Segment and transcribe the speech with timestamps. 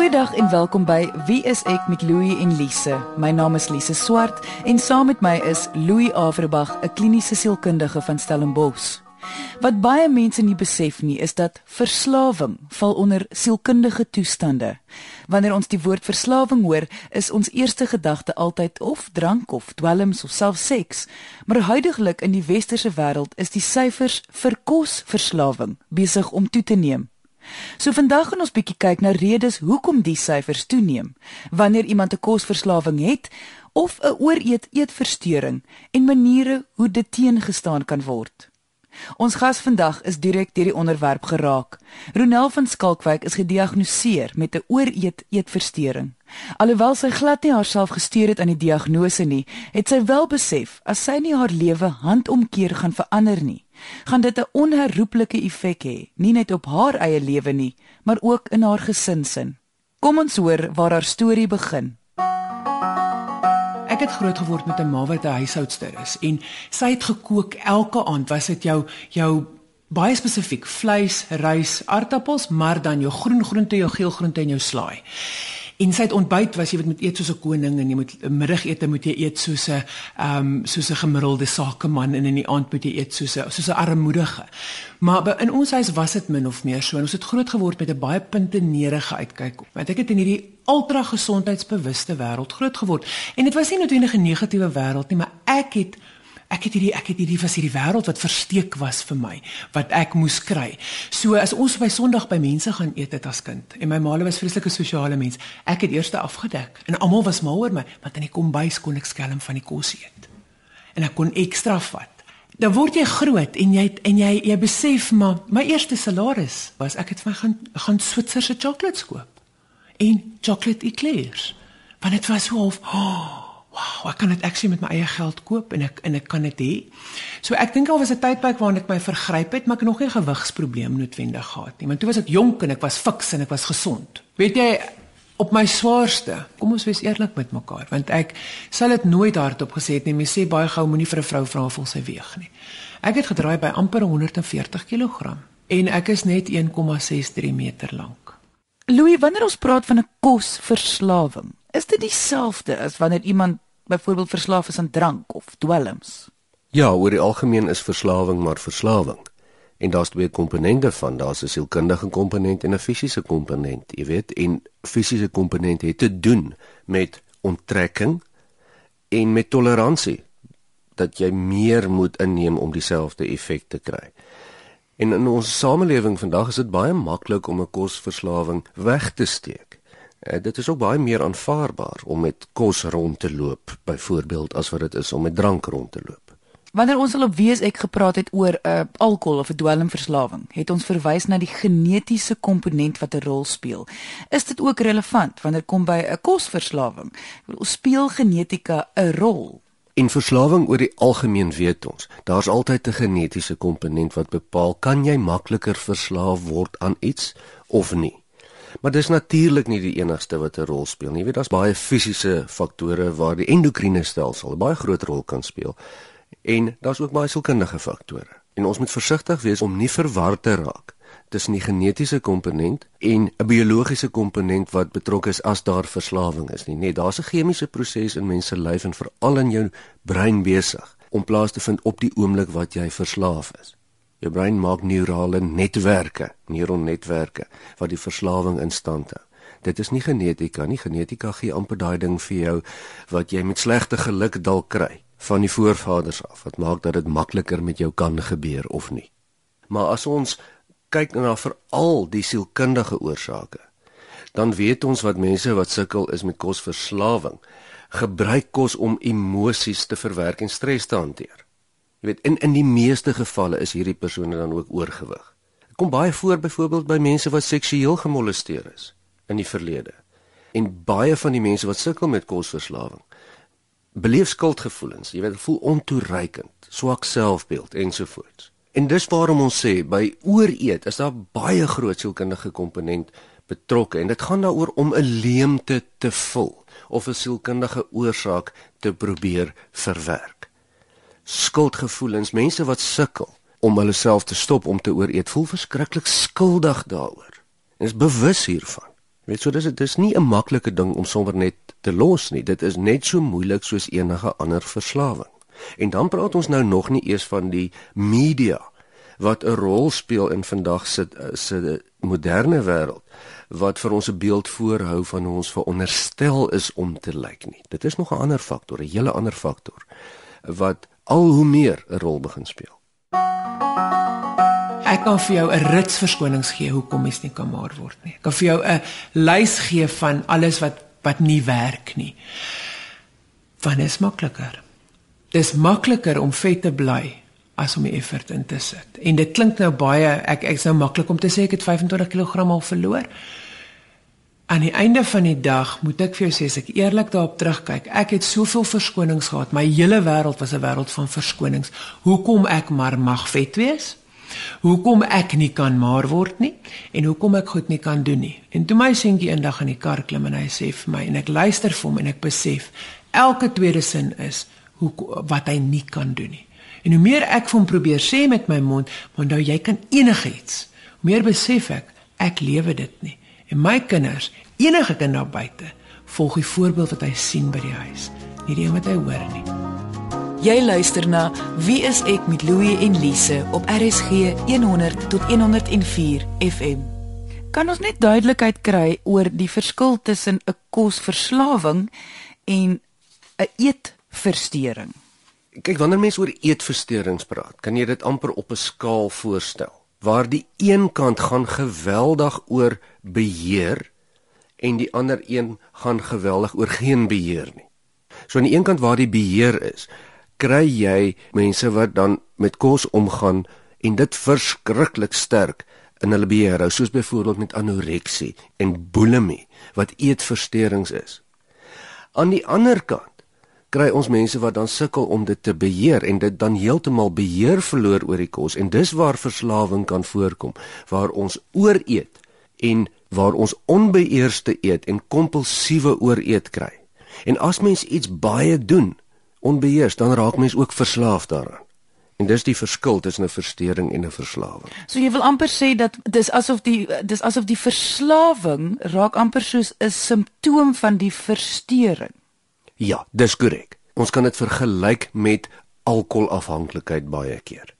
[0.00, 2.96] Goeiedag en welkom by Wie is ek met Louie en Lise.
[3.20, 8.00] My naam is Lise Swart en saam met my is Louie Averbag, 'n kliniese sielkundige
[8.00, 9.02] van Stellenbosch.
[9.60, 14.78] Wat baie mense nie besef nie, is dat verslawing val onder sielkundige toestande.
[15.28, 20.24] Wanneer ons die woord verslawing hoor, is ons eerste gedagte altyd of drank of dwelms
[20.24, 21.06] of selfs seks.
[21.46, 26.74] Maar huidigelik in die westerse wêreld is die syfers vir kosverslawing besig om toe te
[26.74, 27.09] neem.
[27.76, 31.14] So vandag gaan ons bietjie kyk na redes hoekom die syfers toeneem
[31.50, 33.28] wanneer iemand 'n kosverslawing het
[33.72, 38.50] of 'n ooreet eetversteuring en maniere hoe dit teengestaan kan word.
[39.16, 41.78] Ons gas vandag is direk deur die onderwerp geraak.
[42.14, 46.14] Ronel van Skalkwyk is gediagnoseer met 'n ooreet eetversteuring.
[46.56, 50.80] Alhoewel sy glad nie haarself gestuur het aan die diagnose nie, het sy wel besef
[50.84, 53.64] as sy nie haar lewe handomkeer gaan verander nie,
[54.04, 58.48] gaan dit 'n onherroepelike effek hê, nie net op haar eie lewe nie, maar ook
[58.48, 59.56] in haar gesinsin.
[59.98, 61.96] Kom ons hoor waar haar storie begin.
[63.88, 67.54] Ek het groot geword met 'n ma wat 'n huishoudster is en sy het gekook
[67.54, 68.28] elke aand.
[68.28, 69.44] Was dit jou jou
[69.88, 74.58] baie spesifiek vleis, rys, aardappels, maar dan jou groen groente, jou geel groente en jou
[74.58, 75.02] slaai.
[75.80, 78.86] En sy het ontbyt was jy moet eet soos 'n koning en jy moet middagete
[78.86, 79.82] moet jy eet soos 'n
[80.16, 83.50] ehm um, soos 'n gemiddelde sakeman en in die aand moet jy eet soos 'n
[83.50, 84.44] soos 'n armoedige.
[84.98, 87.78] Maar in ons huis was dit min of meer so en ons het groot geword
[87.78, 89.60] met 'n baie puntenerige uitkyk.
[89.72, 94.14] Want ek het in hierdie ultra gesondheidsbewuste wêreld groot geword en dit was nie noodwendig
[94.14, 95.96] 'n negatiewe wêreld nie, maar ek het
[96.50, 99.36] ek het hierdie ek het hierdie was hierdie wêreld wat versteek was vir my
[99.76, 100.74] wat ek moes kry.
[101.14, 104.26] So as ons by Sondag by mense gaan eet het as kind en my maale
[104.26, 105.38] was vreeslike sosiale mens,
[105.70, 108.98] ek het eers afgedek en almal was mal oor my, want in die kombuis kon
[108.98, 110.26] ek skelm van die kos eet.
[110.98, 112.24] En ek kon ekstra vat.
[112.60, 116.98] Dan word jy groot en jy en jy jy besef maar my eerste salaris was
[117.00, 117.54] ek het vir gaan
[117.86, 119.40] gaan Switserse chocolates koop
[120.00, 121.54] en chocolate eclairs.
[122.00, 125.42] Want dit was so half oh, wow, ek kan dit actually met my eie geld
[125.46, 126.72] koop en ek en ek kan dit hê.
[127.46, 129.90] So ek dink al was 'n tydperk waarin ek my vergryp het, maar ek het
[129.90, 131.88] nog nie gewigsprobleem noodwendig gehad nie.
[131.88, 134.22] Want toe was ek jonk en ek was fiks en ek was gesond.
[134.36, 134.80] Weet jy,
[135.36, 138.34] op my swaarste, kom ons wees eerlik met mekaar, want ek
[138.70, 140.14] sal dit nooit hardop gesê het nie.
[140.14, 142.50] Mens sê baie gou moenie vir 'n vrou vra of sy weeg nie.
[143.02, 145.36] Ek het gedraai by amper 140 kg
[145.68, 148.34] en ek is net 1,63 meter lank.
[148.86, 154.68] Louis, wanneer ons praat van 'n kosverslawing, Is dit dieselfde as wanneer iemand byvoorbeeld verslaaf
[154.68, 156.28] is aan drank of dwelms?
[156.68, 159.18] Ja, oor die algemeen is verslawing maar verslawing.
[159.76, 164.32] En daar's twee komponente van, daar's 'n sielkundige komponent en 'n fisiese komponent, jy weet,
[164.32, 166.54] en fisiese komponent het te doen
[166.84, 168.22] met onttrekking
[169.08, 170.24] en met toleransie
[170.94, 174.12] dat jy meer moet inneem om dieselfde effek te kry.
[174.96, 179.69] En in ons samelewing vandag is dit baie maklik om 'n kosverslawing weg te steek.
[180.20, 184.68] Uh, dit is ook baie meer aanvaarbaar om met kos rond te loop, byvoorbeeld as
[184.70, 186.36] wat dit is om met drank rond te loop.
[186.72, 190.44] Wanneer ons al op wees ek gepraat het oor 'n uh, alkohol of 'n dwelmverslawing,
[190.52, 193.86] het ons verwys na die genetiese komponent wat 'n rol speel.
[194.28, 197.16] Is dit ook relevant wanneer kom by 'n kosverslawing?
[197.58, 199.62] Speel genetika 'n rol?
[199.94, 205.04] In verslawing oor die algemeen weet ons, daar's altyd 'n genetiese komponent wat bepaal kan
[205.04, 207.34] jy makliker verslaaf word aan iets
[207.66, 208.19] of nie.
[208.80, 211.18] Maar dis natuurlik nie die enigste wat 'n rol speel nie.
[211.18, 215.42] Jy weet daar's baie fisiese faktore waar die endokriene stelsel 'n baie groot rol kan
[215.42, 215.76] speel.
[216.42, 218.40] En daar's ook baie sielkundige faktore.
[218.54, 220.94] En ons moet versigtig wees om nie verward te raak
[221.28, 226.66] tussen die genetiese komponent en 'n biologiese komponent wat betrokke is as daar verslawing is
[226.66, 226.76] nie.
[226.76, 229.70] Nee, daar's 'n chemiese proses in mens se lyf en veral in jou
[230.02, 233.76] brein besig om plaas te vind op die oomblik wat jy verslaaf is.
[234.20, 237.46] Jou brein maak neurale netwerke, neuronnetwerke
[237.78, 239.24] wat die verslawing in stand hou.
[239.64, 240.78] Dit is nie genetika nie.
[240.80, 242.56] Genetika gee amper daai ding vir jou
[243.12, 247.08] wat jy met slegte geluk dalk kry van die voorvaders af wat maak dat dit
[247.08, 249.10] makliker met jou kan gebeur of nie.
[249.68, 250.38] Maar as ons
[250.88, 253.60] kyk na veral die sielkundige oorsake,
[254.32, 257.36] dan weet ons wat mense wat sukkel is met kosverslawing,
[258.00, 261.44] gebruik kos om emosies te verwerk en stres te hanteer.
[262.00, 265.34] Jy weet in in die meeste gevalle is hierdie persone dan ook oorgewig.
[265.68, 268.94] Dit kom baie voor byvoorbeeld by mense wat seksueel gemolesteer is
[269.28, 269.92] in die verlede.
[270.52, 273.02] En baie van die mense wat sukkel met kosverslawing
[273.92, 275.10] beleef skuldgevoelens.
[275.10, 278.52] Jy weet, voel ontoereikend, swak selfbeeld ensovoorts.
[278.72, 283.10] En dis waarom ons sê by ooreet is daar baie groot sielkundige komponent
[283.50, 288.92] betrokke en dit gaan daaroor om 'n leemte te vul of 'n sielkundige oorsaak te
[288.92, 290.49] probeer verwerk
[291.30, 293.28] skuldgevoelens, mense wat sukkel
[293.60, 297.42] om hulle self te stop om te ooreet, voel verskriklik skuldig daaroor.
[297.78, 298.88] En is bewus hiervan.
[299.28, 302.42] Weet so dis dit is nie 'n maklike ding om sommer net te los nie.
[302.42, 305.30] Dit is net so moeilik soos enige ander verslawing.
[305.76, 308.60] En dan praat ons nou nog nie eers van die media
[309.18, 313.02] wat 'n rol speel in vandag se se moderne wêreld
[313.48, 317.62] wat vir ons 'n beeld voorhou van hoe ons veronderstel is om te lyk nie.
[317.68, 319.86] Dit is nog 'n ander faktor, 'n hele ander faktor
[320.42, 322.78] wat al hoe meer 'n rol begin speel.
[324.84, 328.14] Ek kan vir jou 'n rits verskonings gee hoekom mens nie kan maar word nie.
[328.14, 328.80] Ek kan vir jou 'n
[329.12, 332.14] lys gee van alles wat wat nie werk nie.
[333.60, 334.62] Dit is makliker.
[335.30, 337.22] Dit is makliker om vet te bly
[337.54, 338.98] as om effort in te sit.
[339.02, 342.08] En dit klink nou baie ek ek's nou maklik om te sê ek het 25
[342.08, 343.04] kg al verloor.
[344.50, 347.36] Aan die einde van die dag moet ek vir jou sê as ek eerlik daarop
[347.38, 349.52] terugkyk, ek het soveel verskonings gehad.
[349.54, 351.70] My hele wêreld was 'n wêreld van verskonings.
[352.02, 353.96] Hoekom ek maar mag vet wees?
[354.60, 356.54] Hoekom ek nie kan maar word nie
[356.90, 358.42] en hoekom ek goed nie kan doen nie.
[358.50, 361.16] En toe my seentjie eendag in die kar klim en hy sê vir my en
[361.16, 362.70] ek luister vir hom en ek besef
[363.10, 364.92] elke tweede sin is hoe
[365.28, 366.46] wat hy nie kan doen nie.
[366.82, 369.78] En hoe meer ek vir hom probeer sê met my mond, maar nou jy kan
[369.90, 370.68] enigiets.
[371.00, 373.16] Hoe meer besef ek ek lewe dit nie.
[373.50, 374.30] En my kinders,
[374.62, 375.72] enige kind daar buite,
[376.04, 378.04] volg die voorbeeld wat hy sien by die huis,
[378.46, 379.42] nie die wat hy hoor nie.
[380.46, 381.24] Jy luister na
[381.66, 386.86] Wie is ek met Louie en Lise op RSG 100 tot 104 FM.
[387.50, 391.90] Kan ons net duidelikheid kry oor die verskil tussen 'n kosverslawing
[392.46, 392.80] en
[393.36, 394.94] 'n eetversteuring?
[395.62, 400.28] Kyk, wanneer mense oor eetversteurings praat, kan jy dit amper op 'n skaal voorstel waar
[400.28, 403.90] die een kant gaan geweldig oor beheer
[404.56, 407.68] en die ander een gaan geweldig oor geen beheer nie.
[408.26, 409.88] So aan die een kant waar die beheer is,
[410.36, 413.44] kry jy mense wat dan met kos omgaan
[413.80, 415.64] en dit verskriklik sterk
[416.00, 419.46] in hulle beheer hou, soos byvoorbeeld met anoreksie en bulimie
[419.76, 421.20] wat eetversteurings is.
[422.12, 423.09] Aan die ander kant
[423.70, 427.62] kry ons mense wat dan sukkel om dit te beheer en dit dan heeltemal beheer
[427.62, 430.52] verloor oor die kos en dis waar verslawing kan voorkom
[430.88, 432.18] waar ons ooreet
[432.60, 436.70] en waar ons onbeheerste eet en kompulsiewe ooreet kry.
[437.24, 438.98] En as mens iets baie doen
[439.40, 441.66] onbeheers dan raak mens ook verslaaf daaraan.
[442.16, 444.72] En dis die verskil tussen 'n versteuring en 'n verslawing.
[444.86, 449.42] So jy wil amper sê dat dis asof die dis asof die verslawing raak amper
[449.42, 452.19] soos 'n simptoom van die versteuring.
[452.80, 453.76] Ja, dis korrek.
[454.00, 455.48] Ons kan dit vergelyk met
[455.84, 457.74] alkoholafhanklikheid baie keer.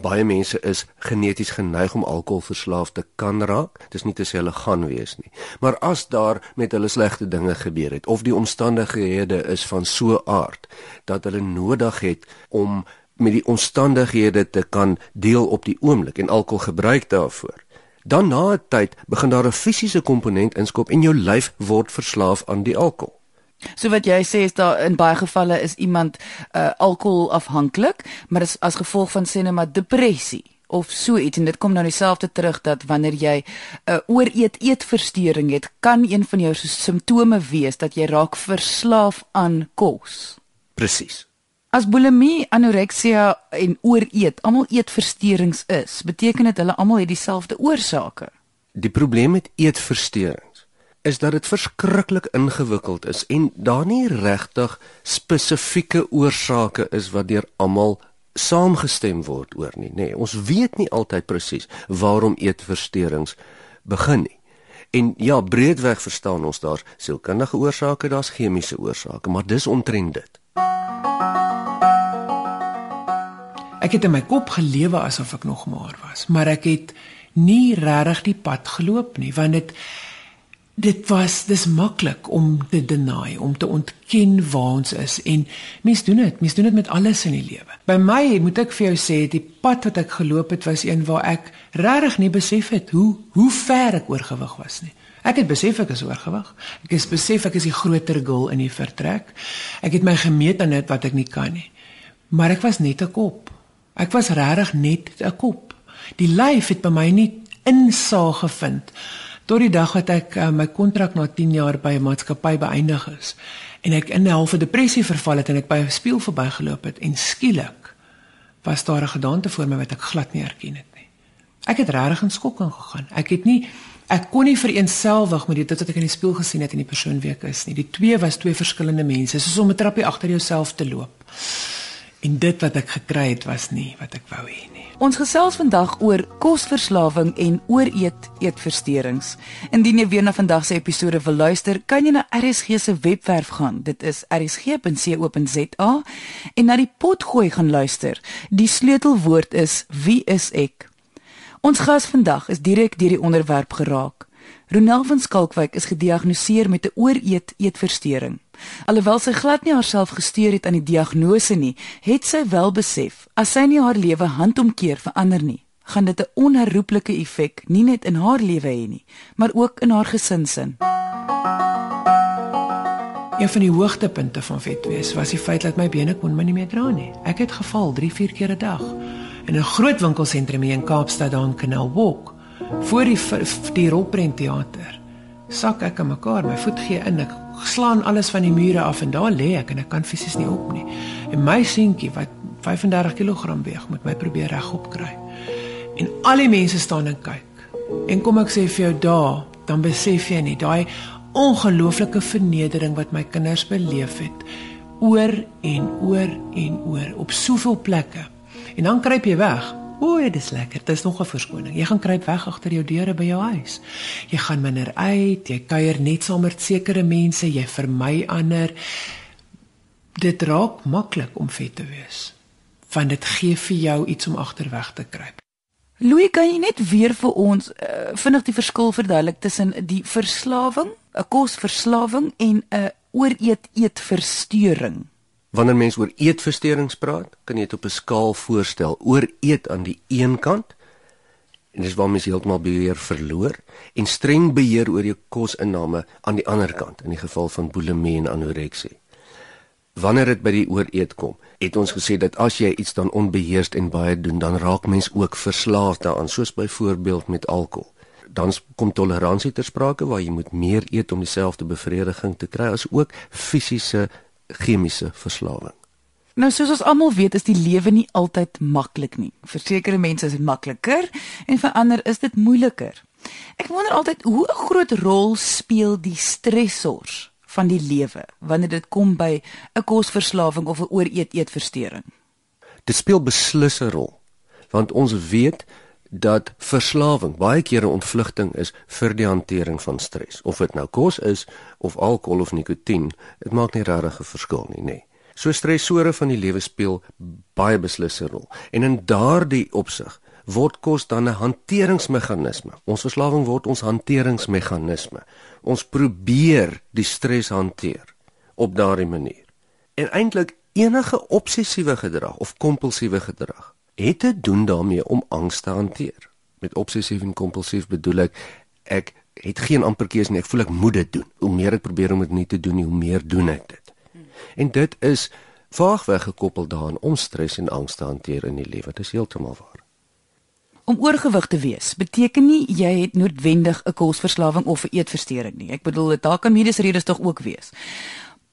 [0.00, 3.76] Baie mense is geneties geneig om alkoholverslaaf te kan raak.
[3.92, 5.28] Dis nie te sê hulle gaan wees nie.
[5.60, 10.22] Maar as daar met hulle slegte dinge gebeur het of die omstandighede is van so
[10.24, 10.64] aard
[11.04, 12.86] dat hulle nodig het om
[13.20, 17.64] met die omstandighede te kan deel op die oomblik en alkohol gebruik daarvoor.
[18.04, 22.42] Dan na 'n tyd begin daar 'n fisiese komponent inskop en jou lyf word verslaaf
[22.46, 23.21] aan die alkohol.
[23.74, 26.18] So wat jy sê is daar in baie gevalle is iemand
[26.52, 31.74] uh, alkoholafhanklik, maar is as gevolg van sinema depressie of so iets en dit kom
[31.76, 33.44] nou dieselfde terug dat wanneer jy 'n
[33.92, 39.68] uh, ooreet eetversteuring het, kan een van jou simptome wees dat jy raak verslaaf aan
[39.74, 40.38] kos.
[40.74, 41.26] Presies.
[41.70, 48.28] As bulimie, anoreksia en ooreet almal eetversteurings is, beteken dit hulle almal het dieselfde oorsake.
[48.72, 50.51] Die probleem met eetversteuring
[51.02, 57.44] is dat dit verskriklik ingewikkeld is en daar nie regtig spesifieke oorsake is wat deur
[57.56, 58.00] almal
[58.34, 59.94] saamgestem word oor nie, nê.
[59.94, 63.34] Nee, ons weet nie altyd presies waarom eetversteurings
[63.82, 64.38] begin nie.
[64.90, 70.38] En ja, breedweg verstaan ons daar sielkundige oorsake, daar's chemiese oorsake, maar dis omtrent dit.
[73.82, 76.94] Ek het in my kop gelewe asof ek nog maar was, maar ek het
[77.32, 79.74] nie regtig die pad geloop nie, want dit
[80.74, 85.22] dit was dis maklik om te deny om te ontken waar ons is.
[85.22, 85.46] En
[85.82, 87.76] mens doen dit mens doen dit met alles in die lewe.
[87.84, 91.04] By my moet ek vir jou sê die pad wat ek geloop het was een
[91.04, 94.94] waar ek regtig nie besef het hoe hoe ver ek oorgewig was nie.
[95.22, 96.48] Ek het besef ek is oorgewig.
[96.88, 99.30] Ek het besef ek is die groter gul in die vertrek.
[99.82, 101.68] Ek het my gemeet aan dit wat ek nie kan nie.
[102.32, 103.50] Maar ek was net 'n kop.
[103.94, 105.74] Ek was regtig net 'n kop.
[106.16, 108.90] Die lyf het by my nie insaag gevind
[109.44, 113.08] tot die dag wat ek uh, my kontrak na 10 jaar by 'n maatskappy beëindig
[113.18, 113.34] is
[113.82, 116.98] en ek in 'n halfe depressie verval het en ek by 'n spieël verbygeloop het
[116.98, 117.94] en skielik
[118.62, 121.06] was daar 'n gedagte voor my wat ek glad nie herken het nie.
[121.64, 123.06] Ek het regtig in skokking gegaan.
[123.14, 123.68] Ek het nie
[124.06, 126.88] ek kon nie vereenselwig met dit wat ek in die spieël gesien het en die
[126.88, 127.74] persoon wie ek is nie.
[127.74, 131.24] Die twee was twee verskillende mense, soos om 'n trappie agter jouself te loop.
[132.22, 134.86] En dit wat ek gekry het was nie wat ek wou hê nie.
[135.02, 139.32] Ons gesels vandag oor kosverslawing en ooreet eetversteurings.
[139.74, 143.50] Indien jy weer na vandag se episode wil luister, kan jy na RSG se webwerf
[143.58, 143.80] gaan.
[143.82, 145.90] Dit is rsg.co.za
[146.54, 148.20] en na die potgooi gaan luister.
[148.50, 150.86] Die sleutelwoord is wie is ek?
[151.66, 154.28] Ons gas vandag is direk deur die onderwerp geraak.
[154.72, 158.38] Ronel van Skalkwyk is gediagnoseer met 'n ooreet eetversteuring.
[158.84, 163.28] Alhoewel sy glad nie haarself gesteer het aan die diagnose nie, het sy wel besef
[163.34, 168.04] as sy nie haar lewe handomkeer verander nie, gaan dit 'n onherroepelike effek nie net
[168.04, 169.04] in haar lewe hê nie,
[169.36, 170.60] maar ook in haar gesin se.
[173.38, 176.52] Een van die hoogtepunte van vetwees was die feit dat my bene kon my nie
[176.52, 177.12] meer dra nie.
[177.24, 178.82] Ek het geval 3-4 keer 'n dag
[179.44, 182.31] in 'n groot winkelsentrum hier in Kaapstad daar in Canal Walk
[182.80, 183.18] voor die
[183.72, 185.00] die Rolprent teater.
[185.48, 187.32] Sak ek aan mekaar, my voet gee in, ek
[187.68, 190.48] slaan alles van die mure af en daar lê ek en ek kan fisies nie
[190.48, 190.84] op nie.
[191.32, 192.30] En my seentjie wat
[192.64, 195.10] 35 kg weeg, moet my probeer regop kry.
[196.00, 197.66] En al die mense staan en kyk.
[198.08, 200.86] En kom ek sê vir jou daar, dan besef jy nie daai
[201.38, 204.44] ongelooflike vernedering wat my kinders beleef het
[205.02, 205.32] oor
[205.66, 208.26] en oor en oor op soveel plekke.
[208.76, 209.72] En dan kruip jy weg
[210.02, 210.80] O, dit is lekker.
[210.84, 211.76] Dit is nog 'n verskoning.
[211.76, 213.80] Jy gaan kruip weg agter jou deure by jou huis.
[214.28, 218.72] Jy gaan minder uit, jy kuier net saam met sekere mense, jy vermy ander.
[220.12, 222.34] Dit raak maklik om vet te wees.
[222.92, 225.40] Want dit gee vir jou iets om agterweg te kruip.
[225.96, 230.90] Louis, kan jy net weer vir ons uh, vinnig die verskil verduidelik tussen die verslawing,
[231.14, 235.11] 'n kosverslawing en 'n ooreet eetversteuring?
[235.52, 238.96] Wanneer mens oor eetversteurings praat, kan jy dit op 'n skaal voorstel.
[239.00, 240.74] Oor eet aan die een kant
[241.70, 243.56] en dis waar mens heeltemal beheer verloor
[243.94, 248.16] en streng beheer oor jou kosinname aan die ander kant in die geval van bulimie
[248.16, 248.98] en anoreksie.
[249.92, 253.74] Wanneer dit by die ooreet kom, het ons gesê dat as jy iets dan onbeheerst
[253.74, 257.92] en baie doen, dan raak mens ook verslaaf daaraan, soos byvoorbeeld met alkohol.
[258.28, 262.72] Dan kom toleransie ter sprake waar jy moet meer eet om dieselfde bevrediging te kry
[262.72, 264.08] as ook fisiese
[264.58, 265.74] chemiese verslawing.
[266.34, 269.32] Nou soos ons almal weet, is die lewe nie altyd maklik nie.
[269.44, 271.08] Vir sekere mense is dit makliker
[271.46, 272.96] en vir ander is dit moeiliker.
[273.60, 278.88] Ek wonder altyd hoe 'n groot rol speel die stressors van die lewe wanneer dit
[278.88, 279.42] kom by
[279.76, 282.04] 'n kosverslawing of 'n ooreet eetversteuring.
[282.84, 284.20] Dit speel beslis 'n rol
[284.70, 285.64] want ons weet
[286.14, 290.42] dat verslawing baie kere ontvlugting is vir die hantering van stres.
[290.44, 291.46] Of dit nou kos is
[291.78, 294.84] of alkohol of nikotien, dit maak nie regtig 'n verskil nie, nê.
[294.84, 295.04] Nee.
[295.34, 297.02] So stresore van die lewe speel
[297.54, 298.48] baie beslisse rol.
[298.70, 302.72] En in daardie opsig word kos dan 'n hanteringsmeganisme.
[302.84, 305.24] Ons verslawing word ons hanteringsmeganisme.
[305.62, 308.14] Ons probeer die stres hanteer
[308.54, 309.44] op daardie manier.
[309.94, 315.70] En eintlik enige obsessiewe gedrag of kompulsiewe gedrag het te doen daarmee om angs te
[315.70, 316.30] hanteer.
[316.58, 318.36] Met obsessief en kompulsief bedoel ek
[318.82, 320.40] ek het geen amper keuse nie.
[320.42, 321.28] Ek voel ek moet dit doen.
[321.38, 323.92] Hoe meer ek probeer om dit nie te doen nie, hoe meer doen ek dit.
[324.56, 325.30] En dit is
[325.70, 328.92] vaagweg gekoppel daaraan om stres en angs te hanteer in die lewe.
[328.92, 329.80] Dit is heeltemal waar.
[330.84, 335.70] Om oorgewig te wees beteken nie jy het noodwendig 'n kosverslawing of 'n eetversteuring nie.
[335.70, 337.70] Ek bedoel dit daar kan mediese redes tog ook wees.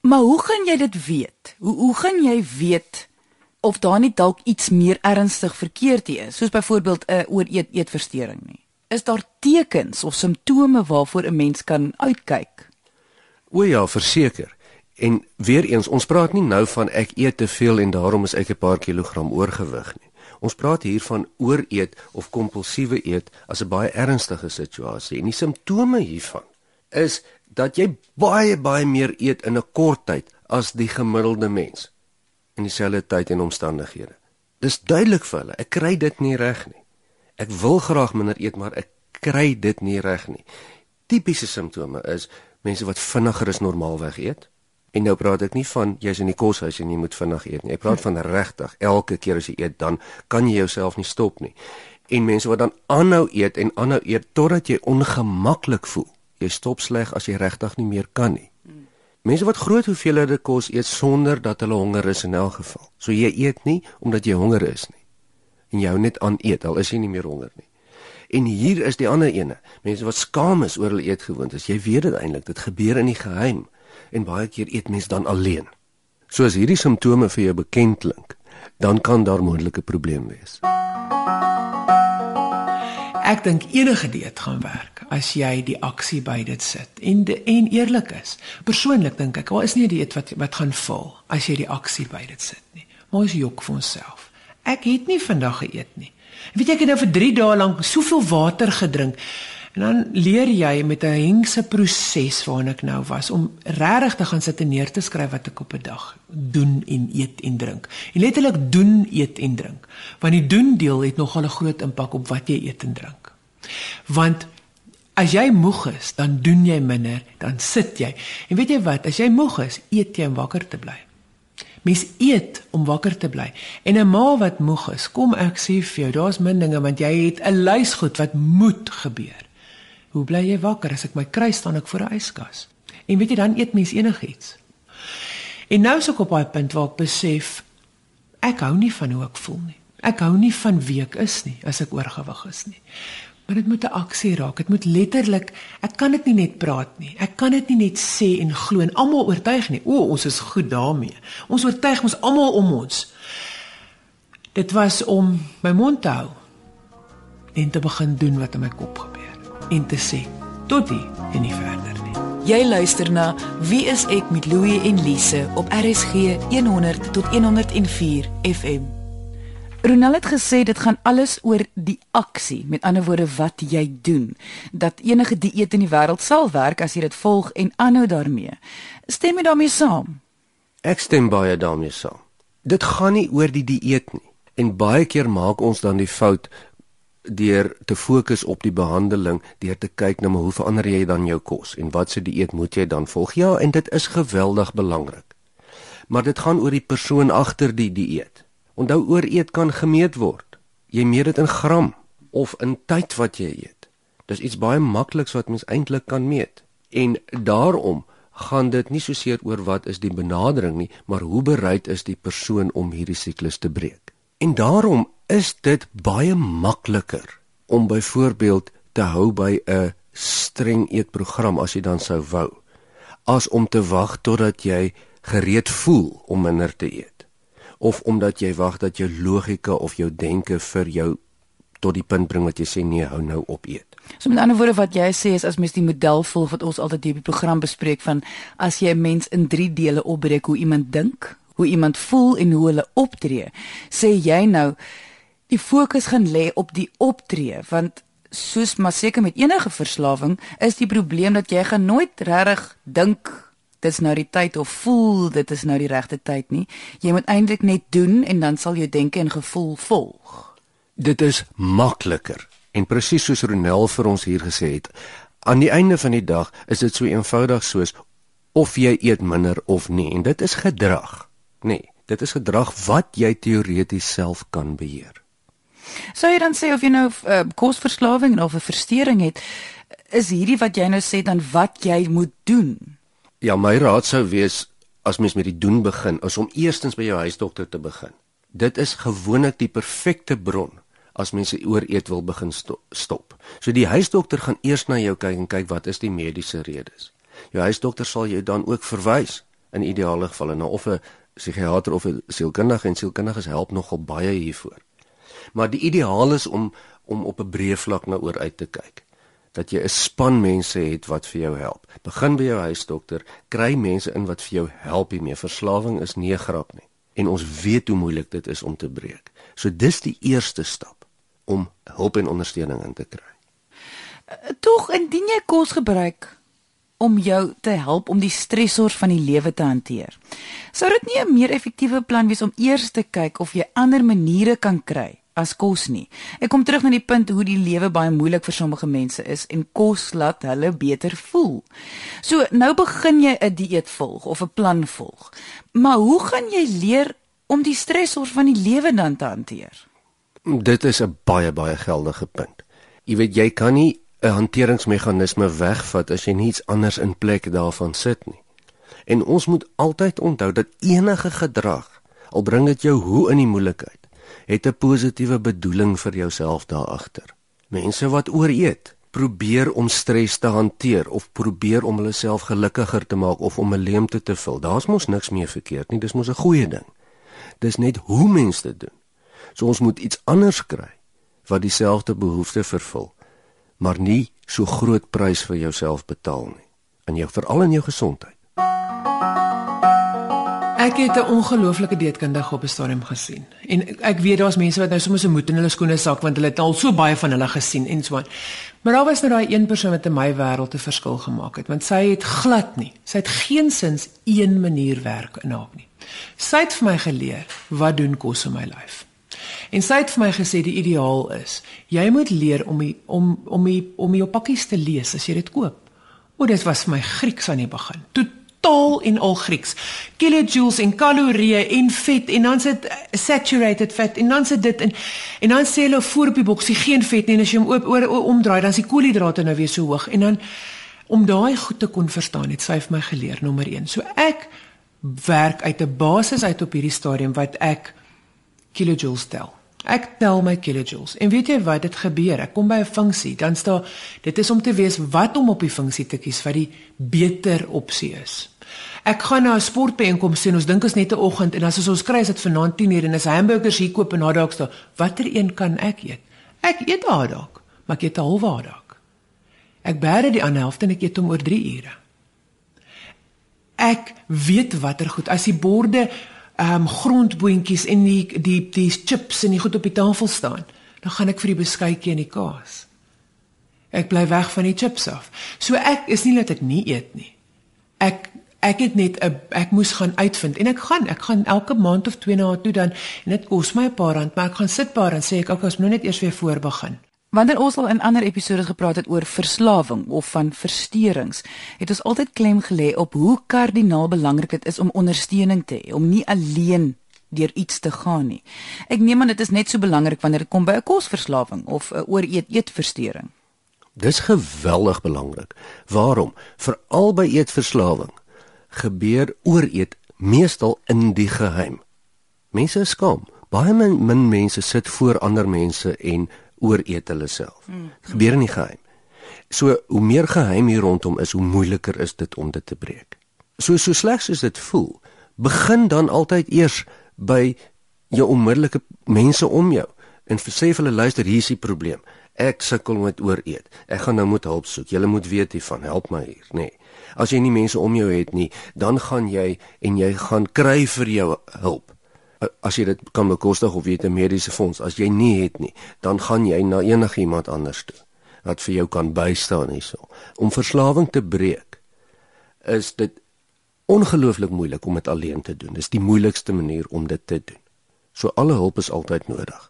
[0.00, 1.56] Maar hoe gaan jy dit weet?
[1.58, 3.08] Hoe hoe gaan jy weet
[3.60, 8.40] of daar nie dalk iets meer ernstig verkeerd hier is, soos byvoorbeeld 'n ooreet eetversteuring
[8.46, 8.64] nie.
[8.88, 12.68] Is daar tekens of simptome waarvoor 'n mens kan uitkyk?
[13.50, 14.56] O ja, verseker.
[14.94, 18.34] En weer eens, ons praat nie nou van ek eet te veel en daarom is
[18.34, 20.10] ek 'n paar kilogram oorgewig nie.
[20.40, 25.18] Ons praat hier van ooreet of kompulsiewe eet as 'n baie ernstige situasie.
[25.18, 26.44] En die simptome hiervan
[26.88, 31.90] is dat jy baie baie meer eet in 'n kort tyd as die gemiddelde mens
[32.60, 34.16] in dieselfde tyd en omstandighede.
[34.60, 36.82] Dis duidelik vir hulle, ek kry dit nie reg nie.
[37.40, 38.90] Ek wil graag minder eet, maar ek
[39.24, 40.44] kry dit nie reg nie.
[41.08, 42.28] Tipiese simptome is
[42.66, 44.50] mense wat vinniger as normaalweg eet.
[44.92, 47.64] En nou praat ek nie van jy's in die koshuis en jy moet vinnig eet
[47.64, 47.76] nie.
[47.78, 51.40] Ek praat van regtig, elke keer as jy eet, dan kan jy jouself nie stop
[51.40, 51.54] nie.
[52.10, 56.08] En mense wat dan aanhou eet en aanhou eet totdat jy ongemaklik voel.
[56.42, 58.49] Jy stop sleg as jy regtig nie meer kan nie.
[59.22, 62.86] Mense wat groot hoeveelhede kos eet sonder dat hulle honger is in elk geval.
[62.96, 65.04] So jy eet nie omdat jy honger is nie.
[65.70, 67.68] En jy hou net aan eet al is jy nie meer honger nie.
[68.30, 69.58] En hier is die ander ene.
[69.84, 71.68] Mense wat skaam is oor hulle eetgewoontes.
[71.68, 73.66] Jy weet dit eintlik, dit gebeur in die geheim
[74.10, 75.68] en baie keer eet mense dan alleen.
[76.32, 78.38] So as hierdie simptome vir jou bekend klink,
[78.80, 80.60] dan kan daar moontlike probleme wees.
[83.30, 87.36] Ek dink enige dieet gaan werk as jy die aksie by dit sit en de,
[87.46, 88.32] en eerlik is.
[88.66, 91.68] Persoonlik dink ek, daar is nie 'n dieet wat wat gaan vol as jy die
[91.70, 92.86] aksie by dit sit nie.
[93.10, 94.30] Maar ons jok vir onsself.
[94.64, 96.12] Ek het nie vandag geëet nie.
[96.54, 99.14] Weet jy ek het nou vir 3 dae lank soveel water gedrink.
[99.72, 104.24] En dan leer jy met 'n hengse proses waarna ek nou was om regtig te
[104.24, 107.56] gaan sit en neer te skryf wat ek op 'n dag doen en eet en
[107.56, 107.88] drink.
[108.14, 109.88] En letterlik doen, eet en drink.
[110.18, 113.19] Want die doen deel het nogal 'n groot impak op wat jy eet en drink.
[114.06, 114.46] Want
[115.14, 118.14] as jy moeg is, dan doen jy minder, dan sit jy.
[118.48, 120.96] En weet jy wat, as jy moeg is, eet jy om wakker te bly.
[121.82, 123.52] Mens eet om wakker te bly.
[123.88, 126.98] En 'n ma wat moeg is, kom ek sê vir jou, daar's min dinge want
[127.00, 129.44] jy het 'n lys goed wat moet gebeur.
[130.10, 132.68] Hoe bly jy wakker as ek my kry staan ek voor 'n yskas?
[133.06, 134.56] En weet jy dan eet mens enigiets.
[135.68, 137.64] En nou is ek op daai punt waar ek besef
[138.40, 139.76] ek hou nie van hoe ek voel nie.
[140.02, 142.80] Ek hou nie van wie ek is nie as ek oorgewig is nie.
[143.50, 144.56] Maar dit moet 'n aksie raak.
[144.56, 147.14] Dit moet letterlik, ek kan dit nie net praat nie.
[147.18, 149.80] Ek kan dit nie net sê en glo en almal oortuig nie.
[149.84, 151.14] O, ons is goed daarmee.
[151.48, 153.12] Ons oortuig ons almal om ons.
[154.52, 156.28] Dit was om my mond te hou
[157.52, 160.26] en te begin doen wat in my kop gebeur en te sê
[160.66, 162.54] tot hier en nie verder nie.
[162.54, 166.12] Jy luister na Wie is ek met Louie en Lise op RSG
[166.48, 168.99] 100 tot 104 FM.
[169.82, 174.36] Ronald het gesê dit gaan alles oor die aksie, met ander woorde wat jy doen.
[174.72, 178.58] Dat enige dieet in die wêreld sal werk as jy dit volg en aanhou daarmee.
[179.06, 180.18] Stem jy daarmee saam?
[180.84, 182.20] Ek stem baie daarmee saam.
[182.62, 184.26] Dit gaan nie oor die dieet nie.
[184.54, 186.50] En baie keer maak ons dan die fout
[187.22, 191.38] deur te fokus op die behandeling, deur te kyk na hoe verander jy dan jou
[191.38, 193.32] kos en wat se dieet moet jy dan volg?
[193.32, 195.24] Ja, en dit is geweldig belangrik.
[196.08, 198.44] Maar dit gaan oor die persoon agter die dieet.
[198.80, 200.56] Onthou ooreet kan gemeet word.
[200.88, 201.92] Jy meet dit in gram
[202.30, 203.88] of in tyd wat jy eet.
[204.30, 206.62] Dis iets baie makliks wat mens eintlik kan meet.
[206.88, 208.04] En daarom
[208.46, 212.06] gaan dit nie so seer oor wat is die benadering nie, maar hoe bereid is
[212.08, 214.14] die persoon om hierdie siklus te breek.
[214.40, 221.74] En daarom is dit baie makliker om byvoorbeeld te hou by 'n streng eetprogram as
[221.74, 222.50] jy dan sou wou
[223.24, 227.19] as om te wag totdat jy gereed voel om minder te eet
[227.80, 231.10] of omdat jy wag dat jou logika of jou denke vir jou
[231.80, 233.96] tot die punt bring wat jy sê nee hou nou op eet.
[234.20, 236.78] So met ander woorde wat jy sê is as mens die model volg wat ons
[236.78, 238.20] altyd hier op die program bespreek van
[238.56, 242.52] as jy 'n mens in 3 dele opbreek hoe iemand dink, hoe iemand voel en
[242.52, 243.48] hoe hulle optree,
[243.88, 244.74] sê jy nou
[245.46, 250.76] die fokus gaan lê op die optree want soos maar seker met enige verslawing is
[250.76, 253.49] die probleem dat jy gaan nooit regtig dink
[253.80, 256.66] dit's nou die tyd of voel dit is nou die regte tyd nie.
[257.00, 260.56] Jy moet eintlik net doen en dan sal jou denke en gevoel volg.
[260.94, 264.90] Dit is makliker en presies soos Ronel vir ons hier gesê het.
[265.48, 267.94] Aan die einde van die dag is dit so eenvoudig soos
[268.52, 271.28] of jy eet minder of nie en dit is gedrag.
[271.62, 275.14] Nee dit is gedrag wat jy teoreties self kan beheer.
[276.14, 279.38] Sou jy dan sê of jy nou uh, kosverslawing of 'n verstoring het,
[280.10, 282.98] is hierdie wat jy nou sê dan wat jy moet doen?
[283.40, 284.66] Ja, my raad sou wees
[285.08, 288.12] as mens met die doen begin, is om eerstens by jou huisdokter te begin.
[288.52, 290.74] Dit is gewoonlik die perfekte bron
[291.16, 293.32] as mense ooreet wil begin stop.
[293.64, 297.14] So die huisdokter gaan eers na jou kyk en kyk wat is die mediese redes.
[297.56, 299.40] Jou huisdokter sal jou dan ook verwys
[299.72, 301.00] in ideale gevalle na of 'n
[301.32, 304.84] psigiater of 'n sielkundige en sielkundiges help nogal baie hiervoor.
[305.52, 306.74] Maar die ideaal is om
[307.04, 309.04] om op 'n breë vlak na oor uit te kyk.
[309.52, 311.86] Dat jy 'n span mense het wat vir jou help.
[312.02, 315.36] Begin by jou huisdokter, kry mense in wat vir jou help hiermee.
[315.36, 318.88] Verslawing is nie 'n grap nie en ons weet hoe moeilik dit is om te
[318.90, 319.30] breek.
[319.54, 321.06] So dis die eerste stap
[321.44, 323.26] om hulp en ondersteuning in te kry.
[324.62, 326.28] Tog indien jy kos gebruik
[327.00, 330.18] om jou te help om die stresors van die lewe te hanteer.
[330.72, 334.04] Sou dit nie 'n meer effektiewe plan wees om eers te kyk of jy ander
[334.04, 336.08] maniere kan kry as kos nie.
[336.40, 339.46] Ek kom terug na die punt hoe die lewe baie moeilik vir sommige mense is
[339.50, 341.62] en kos laat hulle beter voel.
[342.22, 345.32] So nou begin jy 'n dieet volg of 'n plan volg.
[345.72, 347.14] Maar hoe gaan jy leer
[347.46, 349.86] om die stresors van die lewe dan te hanteer?
[350.44, 352.62] Dit is 'n baie baie geldige punt.
[353.04, 357.94] Jy weet jy kan nie 'n hanteringsmeganisme wegvat as jy niets anders in plek daarvan
[357.94, 358.42] sit nie.
[359.04, 363.46] En ons moet altyd onthou dat enige gedrag, al bring dit jou hoe in die
[363.46, 363.99] moeilikheid,
[364.46, 367.34] het 'n positiewe bedoeling vir jouself daar agter.
[367.68, 373.16] Mense wat ooreet, probeer om stres te hanteer of probeer om hulle self gelukkiger te
[373.16, 374.60] maak of om 'n leemte te vul.
[374.60, 376.86] Daar's mos niks meer verkeerd nie, dis mos 'n goeie ding.
[377.58, 378.96] Dis net hoe mense dit doen.
[379.52, 380.90] So ons moet iets anders kry
[381.46, 383.14] wat dieselfde behoefte vervul,
[383.76, 386.68] maar nie so groot prys vir jouself betaal nie.
[387.04, 388.39] En jy veral in jou gesondheid.
[390.80, 393.46] Ek het 'n ongelooflike dieetkundige op 'n stadium gesien.
[393.66, 396.36] En ek weet daar's mense wat nou sommer se moed in hulle skoene sak want
[396.36, 398.24] hulle het al so baie van hulle gesien en so aan.
[398.80, 401.66] Maar daar was nou daai een persoon wat in my wêreld 'n verskil gemaak het
[401.66, 402.92] want sy het glad nie.
[403.04, 405.86] Sy het geensins een manier werk in haar nie.
[406.36, 409.06] Sy het vir my geleer wat doen kos in my lyf.
[409.70, 413.40] En sy het vir my gesê die ideaal is jy moet leer om die, om
[413.44, 415.76] om die, om jou pakkies te lees as jy dit koop.
[416.36, 418.00] O, dit was vir my Grieks aan die begin.
[418.12, 418.26] Toe
[418.60, 419.74] taal en al Grieks.
[420.16, 424.92] Kilojoules en kalorieë en vet en dan sit saturated fat en dan sit dit in
[425.40, 427.72] en dan sê hulle voor op die boksie geen vet nie en as jy hom
[427.72, 430.40] oop oor omdraai dan is die koolhidrate nou weer so hoog en dan
[431.10, 433.88] om daai goed te kon verstaan het sy vir my geleer nommer 1.
[433.90, 434.46] So ek
[435.26, 437.94] werk uit 'n basis uit op hierdie stadium wat ek
[438.72, 439.52] kilojoules tel.
[439.84, 441.16] Ek tel my kilojoules.
[441.16, 442.40] En weet jy wat dit gebeur?
[442.40, 443.84] Ek kom by 'n funksie, dan staan
[444.20, 447.68] dit is om te weet wat om op die funksie te kies wat die beter
[447.68, 448.49] opsie is.
[449.04, 450.54] Ek gaan na 'n sportbyeenkoms sien.
[450.54, 453.04] Ons dink ons net 'n oggend en as ons ons kry is dit vanaand 10:00
[453.04, 456.20] en as hamburgers hier koop en dalk staan, watter een kan ek eet?
[456.60, 459.00] Ek eet daar dalk, maar ek eet 'n halwe dalk.
[459.82, 461.94] Ek bære die ander helfte en ek eet hom oor 3 ure.
[463.76, 466.10] Ek weet watter goed as die borde
[466.60, 470.64] ehm um, grondboontjies en die die die chips en die goed op die tafel staan,
[471.00, 472.86] dan gaan ek vir die beskuitjie en die kaas.
[473.90, 475.30] Ek bly weg van die chips af.
[475.58, 477.32] So ek is nie dat ek nie eet nie.
[477.98, 478.29] Ek
[478.60, 482.06] ek het net 'n ek moes gaan uitvind en ek gaan ek gaan elke maand
[482.06, 482.90] of twee na toe dan
[483.24, 485.50] en dit kos my 'n paar rand maar ek gaan sit paar en sê ek
[485.50, 486.98] ook as moet net eers weer voor begin.
[487.30, 491.42] Wanneer ons al in ander episode gepraat het oor verslawing of van versteurings,
[491.78, 495.92] het ons altyd klem gelê op hoe kardinaal belangrik dit is om ondersteuning te hê,
[495.94, 496.96] om nie alleen
[497.28, 498.42] deur iets te gaan nie.
[498.88, 501.92] Ek neem aan dit is net so belangrik wanneer dit kom by 'n kosverslawing of
[501.92, 503.30] 'n ooreet eetversteuring.
[503.94, 505.54] Dis geweldig belangrik.
[505.86, 506.34] Waarom?
[506.56, 508.10] Veral by eetverslawing
[508.70, 511.80] gebeur ooreet meestal in die geheim.
[512.50, 513.26] Mense is skaam.
[513.50, 516.28] Baie min, min mense sit voor ander mense en
[516.58, 517.64] ooreet hulle self.
[517.66, 517.90] Dit mm.
[518.12, 518.78] gebeur in die geheim.
[519.50, 523.18] So hoe meer geheim hier rondom is, hoe moeiliker is dit om dit te breek.
[523.58, 525.00] So so sleg soos dit voel,
[525.34, 526.84] begin dan altyd eers
[527.16, 527.56] by
[528.14, 529.88] jou onmiddellike mense om jou
[530.30, 532.02] en sê vir hulle luister, hier is die probleem.
[532.38, 533.66] Ek sukkel met ooreet.
[533.90, 534.92] Ek gaan nou moet hulp soek.
[534.94, 535.82] Julle moet weet hiervan.
[535.82, 536.68] Help my hier, nê.
[536.70, 536.79] Nee.
[537.16, 540.86] As jy nie mense om jou het nie, dan gaan jy en jy gaan kry
[540.86, 541.92] vir jou hulp.
[542.64, 545.58] As jy dit kan bekostig of jy het 'n mediese fonds, as jy nie het
[545.58, 547.96] nie, dan gaan jy na enigiemand anders toe
[548.42, 550.08] wat vir jou kan bystaan hierso.
[550.36, 551.80] Om verslawing te breek
[552.64, 553.12] is dit
[553.90, 555.74] ongelooflik moeilik om dit alleen te doen.
[555.74, 557.60] Dis die moeilikste manier om dit te doen.
[558.12, 559.68] So alle hulp is altyd nodig.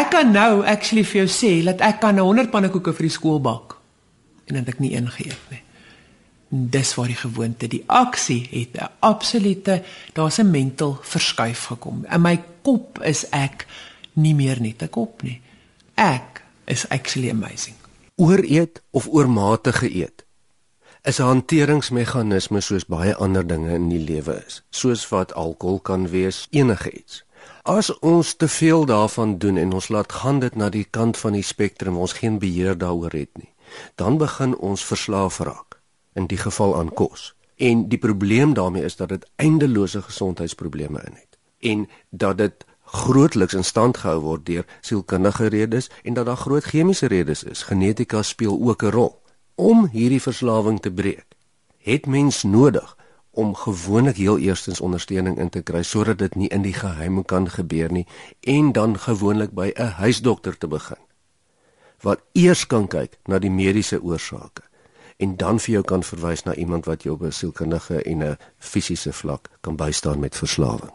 [0.00, 3.40] Ek kan nou actually vir jou sê dat ek kan 100 pannekoeke vir die skool
[3.40, 3.79] bak
[4.50, 5.62] en dan het ek nie ingeëet nie.
[6.50, 9.82] Dis waar die gewoonte, die aksie het 'n absolute
[10.12, 12.04] daar's 'n mental verskuif gekom.
[12.10, 13.66] In my kop is ek
[14.12, 15.40] nie meer net 'n kop nie.
[15.94, 17.76] Ek is actually amazing.
[18.16, 20.24] Ooreet of oormatige eet
[21.02, 26.08] is 'n hanteringsmeganisme soos baie ander dinge in die lewe is, soos wat alkohol kan
[26.08, 27.24] wees, enigiets.
[27.62, 31.32] As ons te veel daarvan doen en ons laat gaan dit na die kant van
[31.32, 33.52] die spektrum, ons geen beheer daaroor het nie
[33.94, 35.80] dan begin ons verslaaf raak
[36.12, 37.34] in die geval aan kos.
[37.56, 43.54] En die probleem daarmee is dat dit eindelose gesondheidsprobleme in het en dat dit grootliks
[43.54, 47.62] in stand gehou word deur sielkundige redes en dat daar groot chemiese redes is.
[47.62, 49.22] Genetika speel ook 'n rol.
[49.54, 51.26] Om hierdie verslawing te breek,
[51.78, 52.96] het mens nodig
[53.30, 57.50] om gewoonlik heel eerstens ondersteuning in te kry sodat dit nie in die geheim kan
[57.50, 58.06] gebeur nie
[58.40, 60.98] en dan gewoonlik by 'n huisdokter te begin
[62.00, 64.62] wat eers kan kyk na die mediese oorsake
[65.20, 68.38] en dan vir jou kan verwys na iemand wat jou op 'n sielkundige en 'n
[68.58, 70.92] fisiese vlak kan bystaan met verslawing.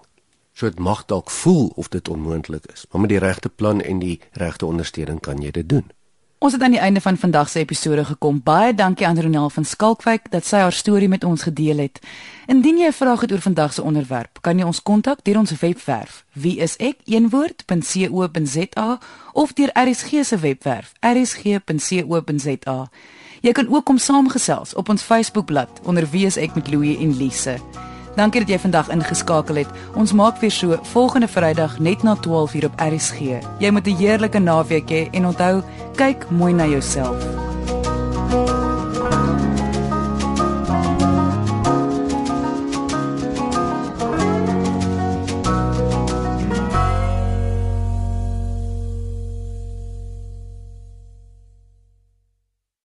[0.54, 4.00] So dit mag dalk voel of dit onmoontlik is, maar met die regte plan en
[4.00, 5.92] die regte ondersteuning kan jy dit doen.
[6.38, 8.42] Ons het aan die einde van vandag se episode gekom.
[8.44, 12.00] Baie dankie aan Ronel van Skalkwyk dat sy haar storie met ons gedeel het.
[12.48, 15.60] Indien jy 'n vraag het oor vandag se onderwerp, kan jy ons kontak deur ons
[15.60, 19.00] webwerf wieisek1woord.co.za
[19.34, 22.90] of deur RSG se webwerf rsg.co.za.
[23.42, 27.60] Jy kan ook kom saamgesels op ons Facebookblad onder wieisek met Louie en Lise.
[28.16, 29.72] Dankie dat jy vandag ingeskakel het.
[29.96, 33.20] Ons maak weer so volgende Vrydag net na 12:00 op RSG.
[33.60, 35.64] Jy moet 'n heerlike naweek hê en onthou,
[35.96, 37.16] kyk mooi na jouself.
[38.28, 38.65] thank you